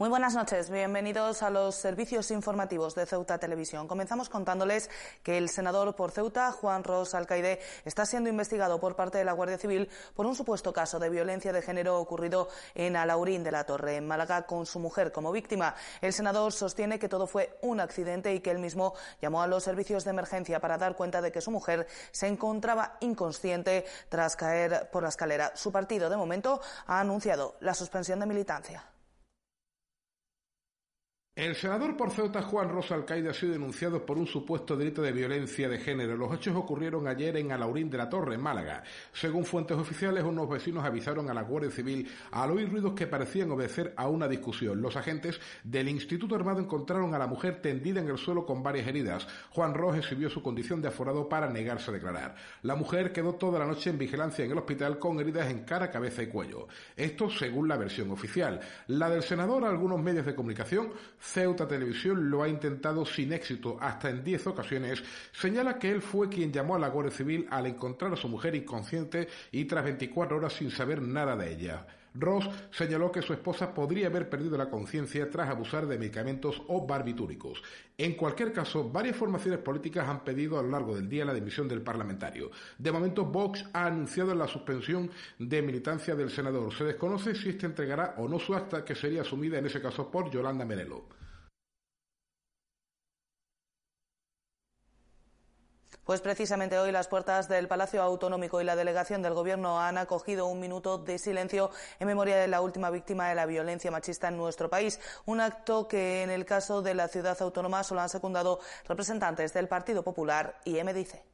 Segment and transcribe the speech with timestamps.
[0.00, 3.86] Muy buenas noches, bienvenidos a los servicios informativos de Ceuta Televisión.
[3.86, 4.88] Comenzamos contándoles
[5.22, 9.34] que el senador por Ceuta, Juan Ros Alcaide, está siendo investigado por parte de la
[9.34, 13.64] Guardia Civil por un supuesto caso de violencia de género ocurrido en Alaurín de la
[13.64, 15.74] Torre, en Málaga, con su mujer como víctima.
[16.00, 19.64] El senador sostiene que todo fue un accidente y que él mismo llamó a los
[19.64, 24.88] servicios de emergencia para dar cuenta de que su mujer se encontraba inconsciente tras caer
[24.90, 25.52] por la escalera.
[25.56, 28.89] Su partido, de momento, ha anunciado la suspensión de militancia.
[31.36, 35.12] El senador por Ceuta Juan Rosa Alcaide ha sido denunciado por un supuesto delito de
[35.12, 36.16] violencia de género.
[36.16, 38.82] Los hechos ocurrieron ayer en Alaurín de la Torre, en Málaga.
[39.12, 43.50] Según fuentes oficiales, unos vecinos avisaron a la Guardia Civil al oír ruidos que parecían
[43.52, 44.82] obedecer a una discusión.
[44.82, 48.88] Los agentes del Instituto Armado encontraron a la mujer tendida en el suelo con varias
[48.88, 49.26] heridas.
[49.50, 52.34] Juan Rojas exhibió su condición de aforado para negarse a declarar.
[52.62, 55.92] La mujer quedó toda la noche en vigilancia en el hospital con heridas en cara,
[55.92, 56.66] cabeza y cuello.
[56.96, 58.60] Esto según la versión oficial.
[58.88, 64.08] La del senador, algunos medios de comunicación Ceuta Televisión lo ha intentado sin éxito hasta
[64.08, 68.12] en 10 ocasiones, señala que él fue quien llamó a la Guardia Civil al encontrar
[68.12, 71.86] a su mujer inconsciente y tras 24 horas sin saber nada de ella.
[72.14, 76.86] Ross señaló que su esposa podría haber perdido la conciencia tras abusar de medicamentos o
[76.86, 77.62] barbitúricos.
[77.96, 81.68] En cualquier caso, varias formaciones políticas han pedido a lo largo del día la dimisión
[81.68, 82.50] del parlamentario.
[82.78, 86.72] De momento, Vox ha anunciado la suspensión de militancia del senador.
[86.74, 90.10] Se desconoce si éste entregará o no su acta, que sería asumida en ese caso
[90.10, 91.20] por Yolanda Merelo.
[96.04, 100.46] Pues precisamente hoy las puertas del Palacio Autonómico y la delegación del Gobierno han acogido
[100.46, 104.36] un minuto de silencio en memoria de la última víctima de la violencia machista en
[104.36, 104.98] nuestro país.
[105.26, 109.68] Un acto que en el caso de la ciudad autónoma solo han secundado representantes del
[109.68, 111.29] Partido Popular y MDC.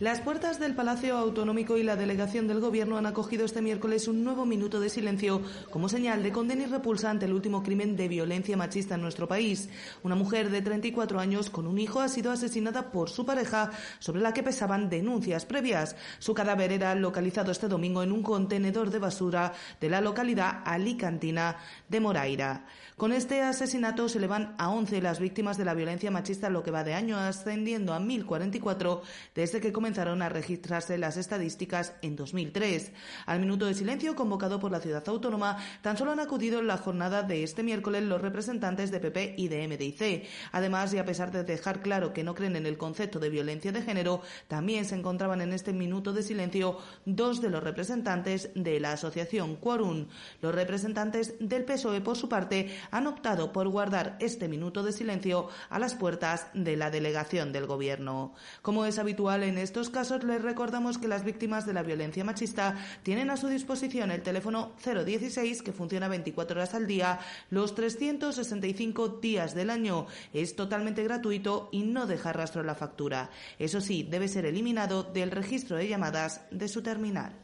[0.00, 4.24] Las puertas del Palacio Autonómico y la delegación del Gobierno han acogido este miércoles un
[4.24, 5.40] nuevo minuto de silencio
[5.70, 9.28] como señal de condena y repulsa ante el último crimen de violencia machista en nuestro
[9.28, 9.68] país.
[10.02, 14.20] Una mujer de 34 años con un hijo ha sido asesinada por su pareja, sobre
[14.20, 15.94] la que pesaban denuncias previas.
[16.18, 21.58] Su cadáver era localizado este domingo en un contenedor de basura de la localidad alicantina
[21.88, 22.66] de Moraira.
[22.96, 26.72] Con este asesinato se elevan a 11 las víctimas de la violencia machista, lo que
[26.72, 29.00] va de año ascendiendo a 1.044
[29.36, 32.90] desde que comenzaron a registrarse las estadísticas en 2003.
[33.26, 36.78] Al minuto de silencio convocado por la ciudad autónoma, tan solo han acudido en la
[36.78, 40.26] jornada de este miércoles los representantes de PP y de MDIC.
[40.52, 43.72] Además, y a pesar de dejar claro que no creen en el concepto de violencia
[43.72, 48.80] de género, también se encontraban en este minuto de silencio dos de los representantes de
[48.80, 50.06] la asociación Quorum.
[50.40, 55.48] Los representantes del PSOE, por su parte, han optado por guardar este minuto de silencio
[55.68, 58.32] a las puertas de la delegación del Gobierno.
[58.62, 62.22] Como es habitual en este estos casos les recordamos que las víctimas de la violencia
[62.22, 67.18] machista tienen a su disposición el teléfono 016 que funciona 24 horas al día,
[67.50, 70.06] los 365 días del año.
[70.32, 73.30] Es totalmente gratuito y no deja rastro en la factura.
[73.58, 77.43] Eso sí, debe ser eliminado del registro de llamadas de su terminal.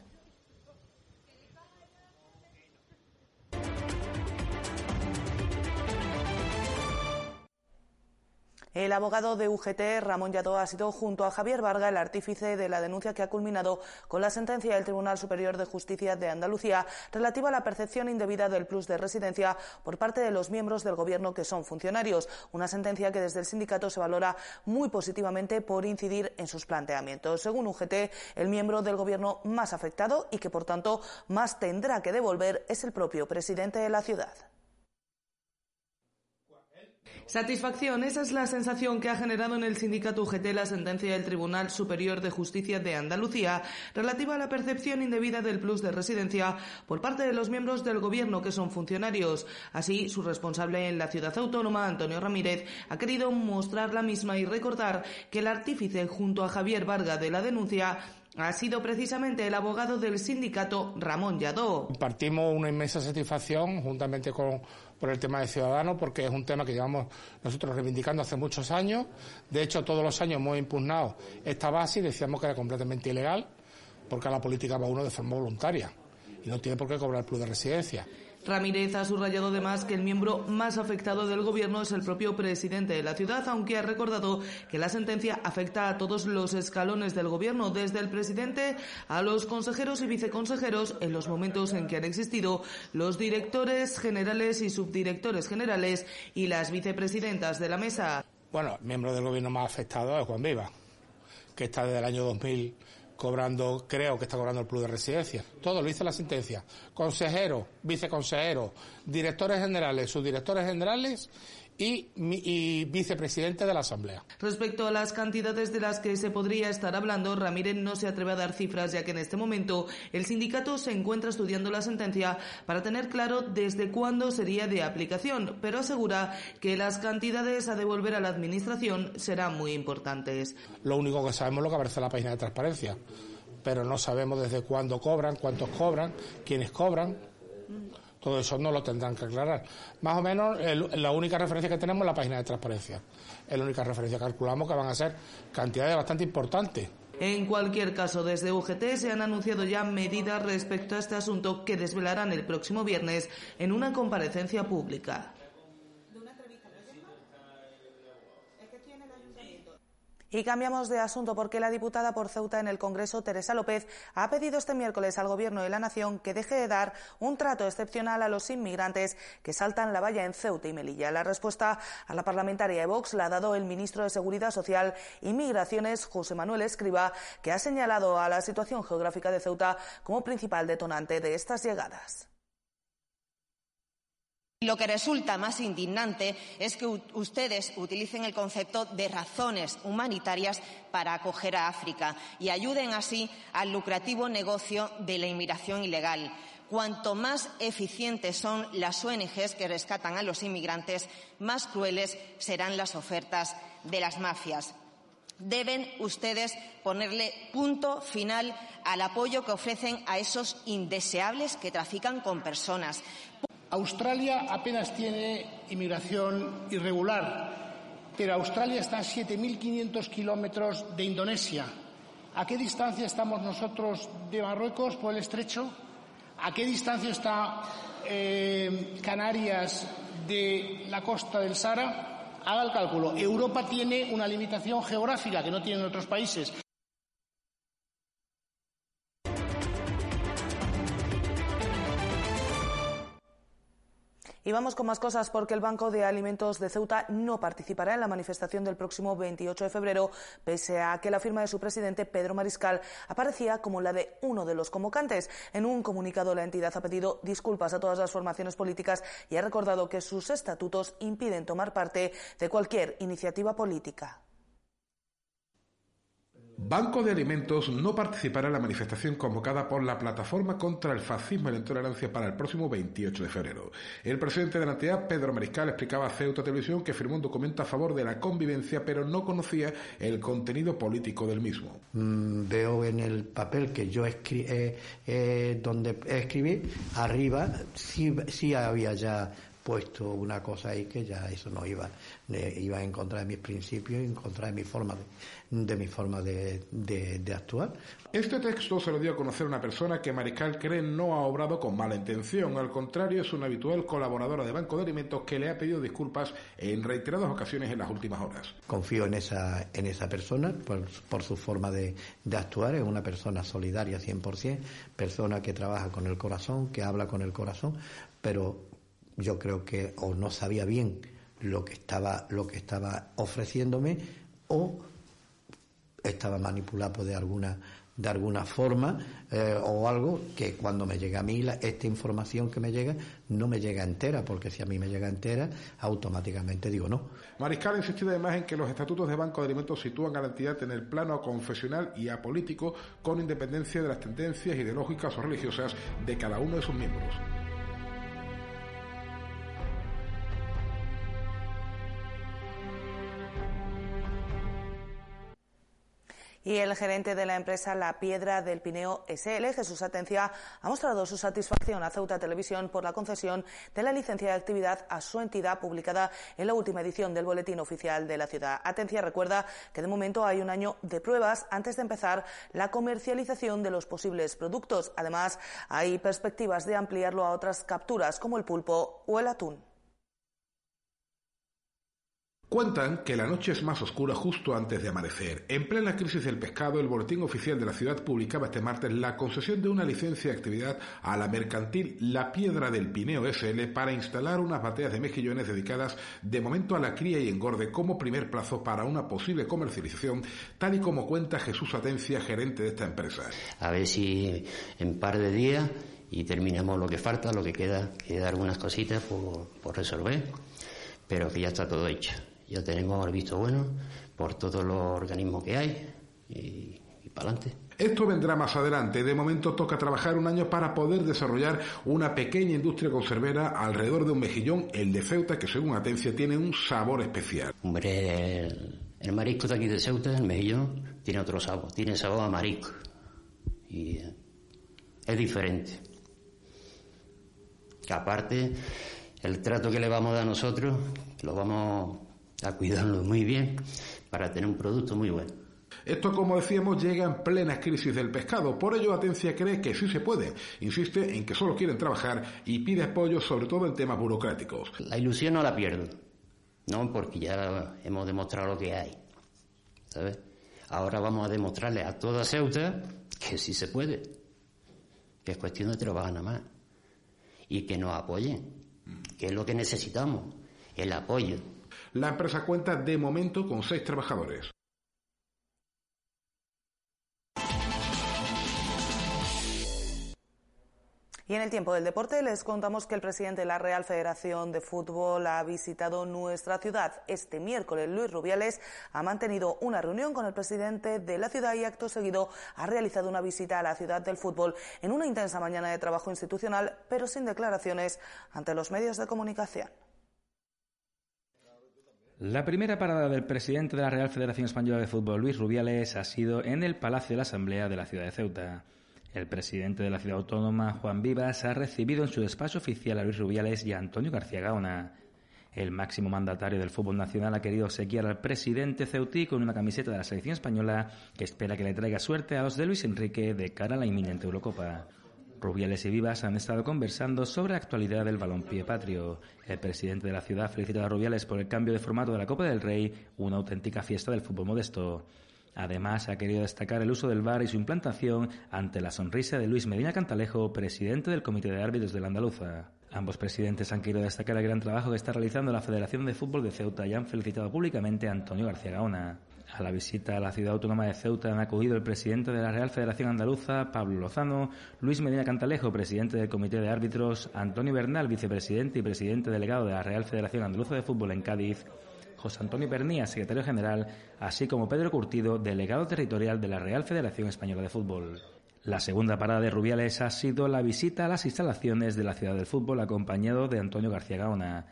[8.72, 12.68] El abogado de UGT, Ramón Yadó, ha sido junto a Javier Varga el artífice de
[12.68, 16.86] la denuncia que ha culminado con la sentencia del Tribunal Superior de Justicia de Andalucía
[17.10, 20.94] relativa a la percepción indebida del plus de residencia por parte de los miembros del
[20.94, 22.28] Gobierno que son funcionarios.
[22.52, 24.36] Una sentencia que desde el sindicato se valora
[24.66, 27.42] muy positivamente por incidir en sus planteamientos.
[27.42, 27.92] Según UGT,
[28.36, 32.84] el miembro del Gobierno más afectado y que, por tanto, más tendrá que devolver es
[32.84, 34.32] el propio presidente de la ciudad.
[37.30, 41.24] Satisfacción, esa es la sensación que ha generado en el sindicato UGT la sentencia del
[41.24, 43.62] Tribunal Superior de Justicia de Andalucía
[43.94, 46.56] relativa a la percepción indebida del plus de residencia
[46.88, 49.46] por parte de los miembros del Gobierno que son funcionarios.
[49.72, 54.44] Así, su responsable en la ciudad autónoma, Antonio Ramírez, ha querido mostrar la misma y
[54.44, 58.00] recordar que el artífice junto a Javier Varga de la denuncia
[58.36, 61.88] ha sido precisamente el abogado del sindicato Ramón Yadó.
[61.98, 64.62] Partimos una inmensa satisfacción juntamente con
[65.00, 67.06] por el tema de Ciudadanos, porque es un tema que llevamos
[67.42, 69.06] nosotros reivindicando hace muchos años.
[69.48, 73.48] De hecho, todos los años hemos impugnado esta base y decíamos que era completamente ilegal,
[74.08, 75.90] porque a la política va uno de forma voluntaria
[76.44, 78.06] y no tiene por qué cobrar el plus de residencia.
[78.46, 82.94] Ramírez ha subrayado además que el miembro más afectado del gobierno es el propio presidente
[82.94, 84.40] de la ciudad, aunque ha recordado
[84.70, 88.76] que la sentencia afecta a todos los escalones del gobierno, desde el presidente
[89.08, 92.62] a los consejeros y viceconsejeros, en los momentos en que han existido
[92.94, 98.24] los directores generales y subdirectores generales y las vicepresidentas de la mesa.
[98.52, 100.70] Bueno, el miembro del gobierno más afectado es Juan Viva,
[101.54, 102.74] que está desde el año 2000
[103.20, 105.44] cobrando, creo que está cobrando el plus de residencia.
[105.60, 106.64] Todo lo dice la sentencia.
[106.94, 108.70] Consejeros, viceconsejeros,
[109.04, 111.28] directores generales, subdirectores generales
[111.80, 114.22] y, vicepresidente de la Asamblea.
[114.38, 118.32] Respecto a las cantidades de las que se podría estar hablando, Ramírez no se atreve
[118.32, 122.38] a dar cifras, ya que en este momento el sindicato se encuentra estudiando la sentencia
[122.66, 128.14] para tener claro desde cuándo sería de aplicación, pero asegura que las cantidades a devolver
[128.14, 130.54] a la Administración serán muy importantes.
[130.84, 132.98] Lo único que sabemos es lo que aparece en la página de transparencia,
[133.62, 136.12] pero no sabemos desde cuándo cobran, cuántos cobran,
[136.44, 137.29] quiénes cobran.
[138.20, 139.64] Todo eso no lo tendrán que aclarar.
[140.02, 140.58] Más o menos
[140.94, 143.00] la única referencia que tenemos es la página de transparencia.
[143.48, 145.16] Es la única referencia calculamos que van a ser
[145.52, 146.88] cantidades bastante importantes.
[147.18, 151.76] En cualquier caso, desde UGT se han anunciado ya medidas respecto a este asunto que
[151.76, 153.28] desvelarán el próximo viernes
[153.58, 155.34] en una comparecencia pública.
[160.32, 164.30] Y cambiamos de asunto porque la diputada por Ceuta en el Congreso, Teresa López, ha
[164.30, 168.22] pedido este miércoles al Gobierno de la Nación que deje de dar un trato excepcional
[168.22, 171.10] a los inmigrantes que saltan la valla en Ceuta y Melilla.
[171.10, 174.94] La respuesta a la parlamentaria de Vox la ha dado el ministro de Seguridad Social
[175.20, 177.12] y Migraciones, José Manuel Escriba,
[177.42, 182.29] que ha señalado a la situación geográfica de Ceuta como principal detonante de estas llegadas.
[184.62, 190.60] Lo que resulta más indignante es que ustedes utilicen el concepto de razones humanitarias
[190.90, 196.30] para acoger a África y ayuden así al lucrativo negocio de la inmigración ilegal.
[196.68, 201.08] Cuanto más eficientes son las ONGs que rescatan a los inmigrantes,
[201.38, 204.74] más crueles serán las ofertas de las mafias.
[205.38, 206.52] Deben ustedes
[206.84, 208.54] ponerle punto final
[208.84, 213.02] al apoyo que ofrecen a esos indeseables que trafican con personas.
[213.70, 217.50] Australia apenas tiene inmigración irregular,
[218.16, 221.66] pero Australia está a 7.500 kilómetros de Indonesia.
[222.34, 225.70] ¿A qué distancia estamos nosotros de Marruecos por el estrecho?
[226.42, 227.62] ¿A qué distancia está
[228.06, 229.86] eh, Canarias
[230.26, 232.40] de la costa del Sahara?
[232.44, 233.16] Haga el cálculo.
[233.16, 236.52] Europa tiene una limitación geográfica que no tienen otros países.
[244.42, 248.00] Y vamos con más cosas porque el Banco de Alimentos de Ceuta no participará en
[248.00, 250.10] la manifestación del próximo 28 de febrero,
[250.44, 254.46] pese a que la firma de su presidente, Pedro Mariscal, aparecía como la de uno
[254.46, 255.28] de los convocantes.
[255.52, 259.42] En un comunicado, la entidad ha pedido disculpas a todas las formaciones políticas y ha
[259.42, 264.22] recordado que sus estatutos impiden tomar parte de cualquier iniciativa política.
[266.70, 271.48] Banco de Alimentos no participará en la manifestación convocada por la Plataforma contra el Fascismo
[271.48, 273.72] y la Intolerancia para el próximo 28 de febrero.
[274.04, 277.60] El presidente de la entidad, Pedro Mariscal, explicaba a Ceuta Televisión que firmó un documento
[277.60, 281.76] a favor de la convivencia, pero no conocía el contenido político del mismo.
[281.92, 286.62] Mm, veo en el papel que yo escribí, eh, eh, donde escribí,
[286.94, 291.88] arriba sí había ya puesto una cosa ahí que ya eso no iba,
[292.28, 294.96] iba en contra de mis principios en contra de mi forma
[295.50, 297.72] de, mi forma de, de, actuar.
[298.12, 301.58] Este texto se lo dio a conocer una persona que Mariscal cree no ha obrado
[301.58, 305.50] con mala intención, al contrario es una habitual colaboradora de Banco de Alimentos que le
[305.50, 308.54] ha pedido disculpas en reiteradas ocasiones en las últimas horas.
[308.66, 313.02] Confío en esa, en esa persona por, por su forma de, de actuar, es una
[313.02, 314.58] persona solidaria 100%,
[314.94, 317.76] persona que trabaja con el corazón, que habla con el corazón,
[318.20, 318.70] pero
[319.16, 321.00] yo creo que o no sabía bien
[321.40, 323.98] lo que estaba, lo que estaba ofreciéndome
[324.48, 324.78] o
[326.02, 327.58] estaba manipulado de alguna
[328.00, 328.98] de alguna forma
[329.30, 332.96] eh, o algo que cuando me llega a mí esta información que me llega
[333.28, 335.50] no me llega entera porque si a mí me llega entera
[335.80, 337.10] automáticamente digo no.
[337.38, 340.62] Mariscal insiste además en que los estatutos de Banco de Alimentos sitúan a la entidad
[340.62, 345.74] en el plano confesional y apolítico con independencia de las tendencias ideológicas o religiosas
[346.06, 347.14] de cada uno de sus miembros.
[356.50, 361.06] Y el gerente de la empresa La Piedra del Pineo SL, Jesús Atencia, ha mostrado
[361.06, 365.20] su satisfacción a Ceuta Televisión por la concesión de la licencia de actividad a su
[365.20, 368.60] entidad publicada en la última edición del Boletín Oficial de la Ciudad.
[368.64, 373.62] Atencia recuerda que de momento hay un año de pruebas antes de empezar la comercialización
[373.62, 374.90] de los posibles productos.
[374.96, 375.38] Además,
[375.68, 379.69] hay perspectivas de ampliarlo a otras capturas como el pulpo o el atún.
[382.50, 385.44] Cuentan que la noche es más oscura justo antes de amanecer.
[385.46, 389.16] En plena crisis del pescado, el Boletín Oficial de la Ciudad publicaba este martes la
[389.16, 393.92] concesión de una licencia de actividad a la mercantil La Piedra del Pineo SL para
[393.92, 398.28] instalar unas bateas de mejillones dedicadas de momento a la cría y engorde como primer
[398.28, 400.20] plazo para una posible comercialización,
[400.58, 403.30] tal y como cuenta Jesús Atencia, gerente de esta empresa.
[403.60, 404.44] A ver si
[404.80, 405.70] en par de días
[406.10, 410.24] y terminamos lo que falta, lo que queda, queda algunas cositas por, por resolver,
[411.06, 412.10] pero que ya está todo hecho
[412.50, 413.64] ya tenemos el visto bueno
[414.16, 415.88] por todos los organismos que hay
[416.28, 416.80] y,
[417.14, 417.56] para adelante.
[417.78, 419.02] Esto vendrá más adelante.
[419.02, 424.12] De momento toca trabajar un año para poder desarrollar una pequeña industria conservera alrededor de
[424.12, 427.54] un mejillón, el de Ceuta, que según Atencia tiene un sabor especial.
[427.62, 428.48] Hombre,
[428.98, 432.70] el, marisco de aquí de Ceuta, el mejillón, tiene otro sabor, tiene sabor a marisco.
[433.70, 433.98] Y
[435.06, 435.80] es diferente.
[437.88, 438.52] Aparte,
[439.22, 440.76] el trato que le vamos a dar nosotros,
[441.22, 442.09] lo vamos
[442.42, 443.56] a cuidarlo muy bien
[444.10, 445.32] para tener un producto muy bueno.
[445.84, 448.58] Esto, como decíamos, llega en plena crisis del pescado.
[448.58, 450.34] Por ello, Atencia cree que sí se puede.
[450.60, 454.72] Insiste en que solo quieren trabajar y pide apoyo, sobre todo en temas burocráticos.
[454.80, 455.84] La ilusión no la pierdo,
[456.66, 456.92] ¿no?
[456.92, 458.96] Porque ya hemos demostrado lo que hay.
[459.86, 460.18] ¿Sabes?
[460.68, 462.82] Ahora vamos a demostrarle a toda Ceuta
[463.18, 464.02] que sí se puede.
[465.24, 466.42] Que es cuestión de trabajar nada más.
[467.48, 468.54] Y que nos apoyen.
[469.18, 470.34] Que es lo que necesitamos.
[470.76, 471.36] El apoyo.
[471.94, 474.48] La empresa cuenta de momento con seis trabajadores.
[481.26, 484.52] Y en el tiempo del deporte les contamos que el presidente de la Real Federación
[484.52, 487.02] de Fútbol ha visitado nuestra ciudad.
[487.08, 488.60] Este miércoles, Luis Rubiales
[488.92, 493.08] ha mantenido una reunión con el presidente de la ciudad y acto seguido ha realizado
[493.08, 497.08] una visita a la ciudad del fútbol en una intensa mañana de trabajo institucional, pero
[497.08, 497.98] sin declaraciones
[498.32, 499.68] ante los medios de comunicación.
[502.20, 506.04] La primera parada del presidente de la Real Federación Española de Fútbol, Luis Rubiales, ha
[506.04, 508.62] sido en el Palacio de la Asamblea de la ciudad de Ceuta.
[509.14, 513.04] El presidente de la ciudad autónoma, Juan Vivas, ha recibido en su despacho oficial a
[513.04, 514.98] Luis Rubiales y a Antonio García Gaona.
[515.54, 519.90] El máximo mandatario del fútbol nacional ha querido obsequiar al presidente ceutí con una camiseta
[519.90, 523.32] de la selección española que espera que le traiga suerte a los de Luis Enrique
[523.32, 524.86] de cara a la inminente Eurocopa.
[525.40, 529.20] Rubiales y Vivas han estado conversando sobre la actualidad del balompié patrio.
[529.46, 532.26] El presidente de la ciudad felicita a Rubiales por el cambio de formato de la
[532.26, 535.06] Copa del Rey, una auténtica fiesta del fútbol modesto.
[535.54, 539.46] Además, ha querido destacar el uso del VAR y su implantación ante la sonrisa de
[539.46, 542.70] Luis Medina Cantalejo, presidente del Comité de Árbitros de la Andaluza.
[542.92, 546.42] Ambos presidentes han querido destacar el gran trabajo que está realizando la Federación de Fútbol
[546.42, 549.18] de Ceuta y han felicitado públicamente a Antonio García Gaona.
[549.52, 552.52] A la visita a la ciudad autónoma de Ceuta han acudido el presidente de la
[552.52, 558.08] Real Federación Andaluza, Pablo Lozano, Luis Medina Cantalejo, presidente del Comité de Árbitros, Antonio Bernal,
[558.08, 561.66] vicepresidente y presidente delegado de la Real Federación Andaluza de Fútbol en Cádiz,
[562.16, 563.86] José Antonio Pernía, secretario general,
[564.20, 568.20] así como Pedro Curtido, delegado territorial de la Real Federación Española de Fútbol.
[568.62, 572.34] La segunda parada de Rubiales ha sido la visita a las instalaciones de la Ciudad
[572.34, 574.66] del Fútbol acompañado de Antonio García Gaona.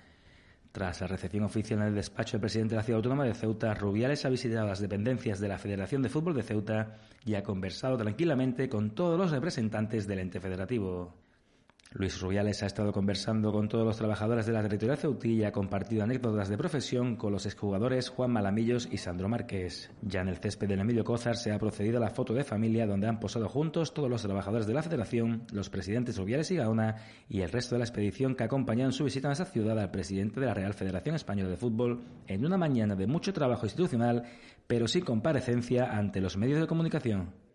[0.78, 3.74] Tras la recepción oficial en el despacho del presidente de la Ciudad Autónoma de Ceuta,
[3.74, 7.96] Rubiales ha visitado las dependencias de la Federación de Fútbol de Ceuta y ha conversado
[7.96, 11.16] tranquilamente con todos los representantes del ente federativo.
[11.90, 15.52] Luis Rubiales ha estado conversando con todos los trabajadores de la territorial ceutí y ha
[15.52, 19.90] compartido anécdotas de profesión con los exjugadores Juan Malamillos y Sandro Márquez.
[20.02, 22.86] Ya en el césped del Emilio Cózar se ha procedido a la foto de familia
[22.86, 26.96] donde han posado juntos todos los trabajadores de la federación, los presidentes Rubiales y Gaona
[27.26, 29.90] y el resto de la expedición que acompañado en su visita a esa ciudad al
[29.90, 34.24] presidente de la Real Federación Española de Fútbol en una mañana de mucho trabajo institucional,
[34.66, 37.47] pero sin comparecencia ante los medios de comunicación.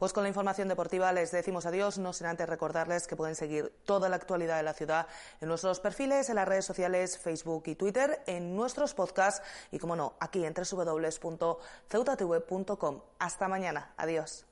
[0.00, 3.70] Pues con la información deportiva les decimos adiós, no sin antes recordarles que pueden seguir
[3.84, 5.06] toda la actualidad de la ciudad
[5.42, 9.96] en nuestros perfiles, en las redes sociales, Facebook y Twitter, en nuestros podcasts y, como
[9.96, 13.00] no, aquí en www.ceutatv.com.
[13.18, 13.92] Hasta mañana.
[13.98, 14.46] Adiós.